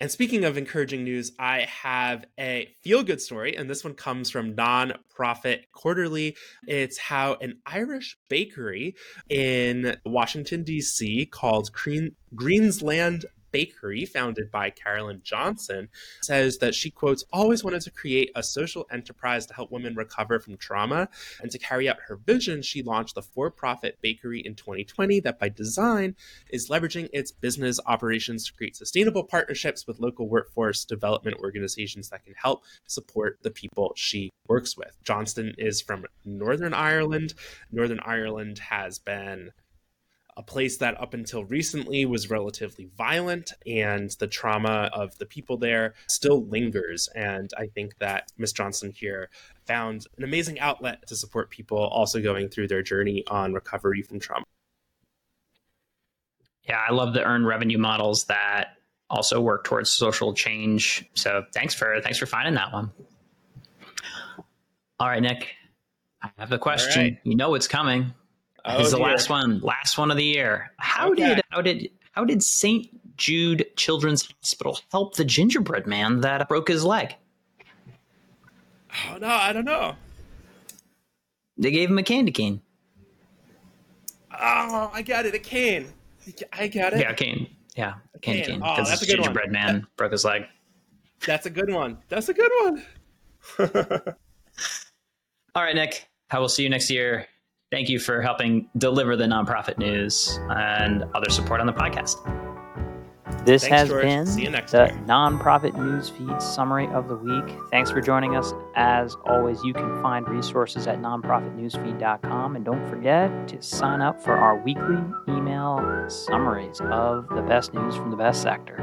And 0.00 0.10
speaking 0.10 0.46
of 0.46 0.56
encouraging 0.56 1.04
news, 1.04 1.32
I 1.38 1.66
have 1.82 2.24
a 2.38 2.74
feel 2.82 3.02
good 3.02 3.20
story, 3.20 3.54
and 3.54 3.68
this 3.68 3.84
one 3.84 3.92
comes 3.92 4.30
from 4.30 4.56
Nonprofit 4.56 5.64
Quarterly. 5.72 6.36
It's 6.66 6.96
how 6.96 7.34
an 7.42 7.58
Irish 7.66 8.16
bakery 8.30 8.94
in 9.28 9.96
Washington, 10.06 10.64
D.C., 10.64 11.26
called 11.26 11.70
Green- 11.72 12.16
Greensland 12.34 13.26
Bakery, 13.52 14.04
founded 14.04 14.50
by 14.50 14.70
Carolyn 14.70 15.20
Johnson, 15.22 15.88
says 16.22 16.58
that 16.58 16.74
she 16.74 16.90
quotes, 16.90 17.24
always 17.32 17.64
wanted 17.64 17.82
to 17.82 17.90
create 17.90 18.30
a 18.34 18.42
social 18.42 18.86
enterprise 18.90 19.46
to 19.46 19.54
help 19.54 19.70
women 19.70 19.94
recover 19.94 20.40
from 20.40 20.56
trauma. 20.56 21.08
And 21.40 21.50
to 21.50 21.58
carry 21.58 21.88
out 21.88 21.98
her 22.06 22.16
vision, 22.16 22.62
she 22.62 22.82
launched 22.82 23.14
the 23.14 23.22
for 23.22 23.50
profit 23.50 23.98
bakery 24.00 24.40
in 24.40 24.54
2020 24.54 25.20
that 25.20 25.38
by 25.38 25.48
design 25.48 26.16
is 26.50 26.68
leveraging 26.68 27.08
its 27.12 27.32
business 27.32 27.80
operations 27.86 28.46
to 28.46 28.54
create 28.54 28.76
sustainable 28.76 29.24
partnerships 29.24 29.86
with 29.86 30.00
local 30.00 30.28
workforce 30.28 30.84
development 30.84 31.38
organizations 31.40 32.08
that 32.10 32.24
can 32.24 32.34
help 32.36 32.64
support 32.86 33.38
the 33.42 33.50
people 33.50 33.92
she 33.96 34.30
works 34.48 34.76
with. 34.76 34.96
Johnston 35.04 35.54
is 35.58 35.80
from 35.80 36.04
Northern 36.24 36.74
Ireland. 36.74 37.34
Northern 37.70 38.00
Ireland 38.00 38.58
has 38.58 38.98
been 38.98 39.52
a 40.40 40.42
place 40.42 40.78
that 40.78 40.98
up 40.98 41.12
until 41.12 41.44
recently 41.44 42.06
was 42.06 42.30
relatively 42.30 42.88
violent 42.96 43.52
and 43.66 44.10
the 44.20 44.26
trauma 44.26 44.88
of 44.94 45.16
the 45.18 45.26
people 45.26 45.58
there 45.58 45.92
still 46.08 46.46
lingers. 46.46 47.10
And 47.14 47.50
I 47.58 47.66
think 47.66 47.98
that 47.98 48.32
Miss 48.38 48.50
Johnson 48.50 48.90
here 48.90 49.28
found 49.66 50.06
an 50.16 50.24
amazing 50.24 50.58
outlet 50.58 51.06
to 51.08 51.14
support 51.14 51.50
people 51.50 51.76
also 51.76 52.22
going 52.22 52.48
through 52.48 52.68
their 52.68 52.82
journey 52.82 53.22
on 53.26 53.52
recovery 53.52 54.00
from 54.00 54.18
trauma. 54.18 54.46
Yeah, 56.66 56.80
I 56.88 56.90
love 56.92 57.12
the 57.12 57.22
earned 57.22 57.46
revenue 57.46 57.78
models 57.78 58.24
that 58.24 58.78
also 59.10 59.42
work 59.42 59.64
towards 59.64 59.90
social 59.90 60.32
change. 60.32 61.04
So 61.12 61.44
thanks 61.52 61.74
for 61.74 62.00
thanks 62.00 62.16
for 62.16 62.24
finding 62.24 62.54
that 62.54 62.72
one. 62.72 62.90
All 64.98 65.08
right, 65.08 65.20
Nick. 65.20 65.48
I 66.22 66.30
have 66.38 66.52
a 66.52 66.58
question. 66.58 67.02
Right. 67.02 67.18
You 67.24 67.36
know 67.36 67.54
it's 67.54 67.68
coming. 67.68 68.14
Oh, 68.64 68.78
this 68.78 68.86
is 68.86 68.92
the 68.92 68.98
dear. 68.98 69.06
last 69.06 69.30
one, 69.30 69.60
last 69.60 69.98
one 69.98 70.10
of 70.10 70.16
the 70.16 70.24
year. 70.24 70.72
How 70.78 71.10
okay. 71.12 71.34
did 71.34 71.44
how 71.50 71.62
did 71.62 71.90
how 72.12 72.24
did 72.24 72.42
St. 72.42 73.16
Jude 73.16 73.66
Children's 73.76 74.32
Hospital 74.42 74.78
help 74.90 75.16
the 75.16 75.24
gingerbread 75.24 75.86
man 75.86 76.20
that 76.20 76.48
broke 76.48 76.68
his 76.68 76.84
leg? 76.84 77.14
Oh 79.08 79.18
no, 79.18 79.28
I 79.28 79.52
don't 79.52 79.64
know. 79.64 79.94
They 81.56 81.70
gave 81.70 81.90
him 81.90 81.98
a 81.98 82.02
candy 82.02 82.32
cane. 82.32 82.62
Oh, 84.32 84.90
I 84.92 85.02
got 85.02 85.26
it, 85.26 85.34
a 85.34 85.38
cane. 85.38 85.92
I 86.52 86.68
got 86.68 86.94
it. 86.94 87.00
Yeah, 87.00 87.10
a 87.10 87.14
cane. 87.14 87.48
Yeah, 87.76 87.94
a 88.14 88.18
candy 88.18 88.44
cane. 88.44 88.60
Because 88.60 89.02
oh, 89.02 89.06
gingerbread 89.06 89.46
one. 89.46 89.52
man 89.52 89.74
that, 89.80 89.96
broke 89.96 90.12
his 90.12 90.24
leg. 90.24 90.44
That's 91.26 91.46
a 91.46 91.50
good 91.50 91.70
one. 91.70 91.98
That's 92.08 92.28
a 92.28 92.34
good 92.34 92.50
one. 92.60 92.84
All 95.54 95.62
right, 95.62 95.74
Nick. 95.74 96.08
I 96.30 96.38
will 96.38 96.48
see 96.48 96.62
you 96.62 96.70
next 96.70 96.90
year. 96.90 97.26
Thank 97.70 97.88
you 97.88 98.00
for 98.00 98.20
helping 98.20 98.68
deliver 98.78 99.16
the 99.16 99.26
nonprofit 99.26 99.78
news 99.78 100.40
and 100.50 101.04
other 101.14 101.30
support 101.30 101.60
on 101.60 101.66
the 101.66 101.72
podcast. 101.72 102.16
This 103.46 103.62
Thanks, 103.62 103.76
has 103.76 103.88
George. 103.88 104.02
been 104.02 104.24
the 104.26 104.42
year. 104.42 104.50
nonprofit 105.06 105.74
news 105.78 106.10
feed 106.10 106.42
summary 106.42 106.88
of 106.88 107.08
the 107.08 107.16
week. 107.16 107.44
Thanks 107.70 107.90
for 107.90 108.00
joining 108.00 108.36
us. 108.36 108.52
As 108.74 109.16
always, 109.24 109.62
you 109.64 109.72
can 109.72 110.02
find 110.02 110.28
resources 110.28 110.86
at 110.86 111.00
nonprofitnewsfeed.com. 111.00 112.56
And 112.56 112.64
don't 112.64 112.86
forget 112.88 113.48
to 113.48 113.62
sign 113.62 114.02
up 114.02 114.22
for 114.22 114.32
our 114.32 114.56
weekly 114.62 114.98
email 115.28 116.04
summaries 116.08 116.80
of 116.82 117.28
the 117.28 117.42
best 117.42 117.72
news 117.72 117.94
from 117.94 118.10
the 118.10 118.16
best 118.16 118.42
sector. 118.42 118.76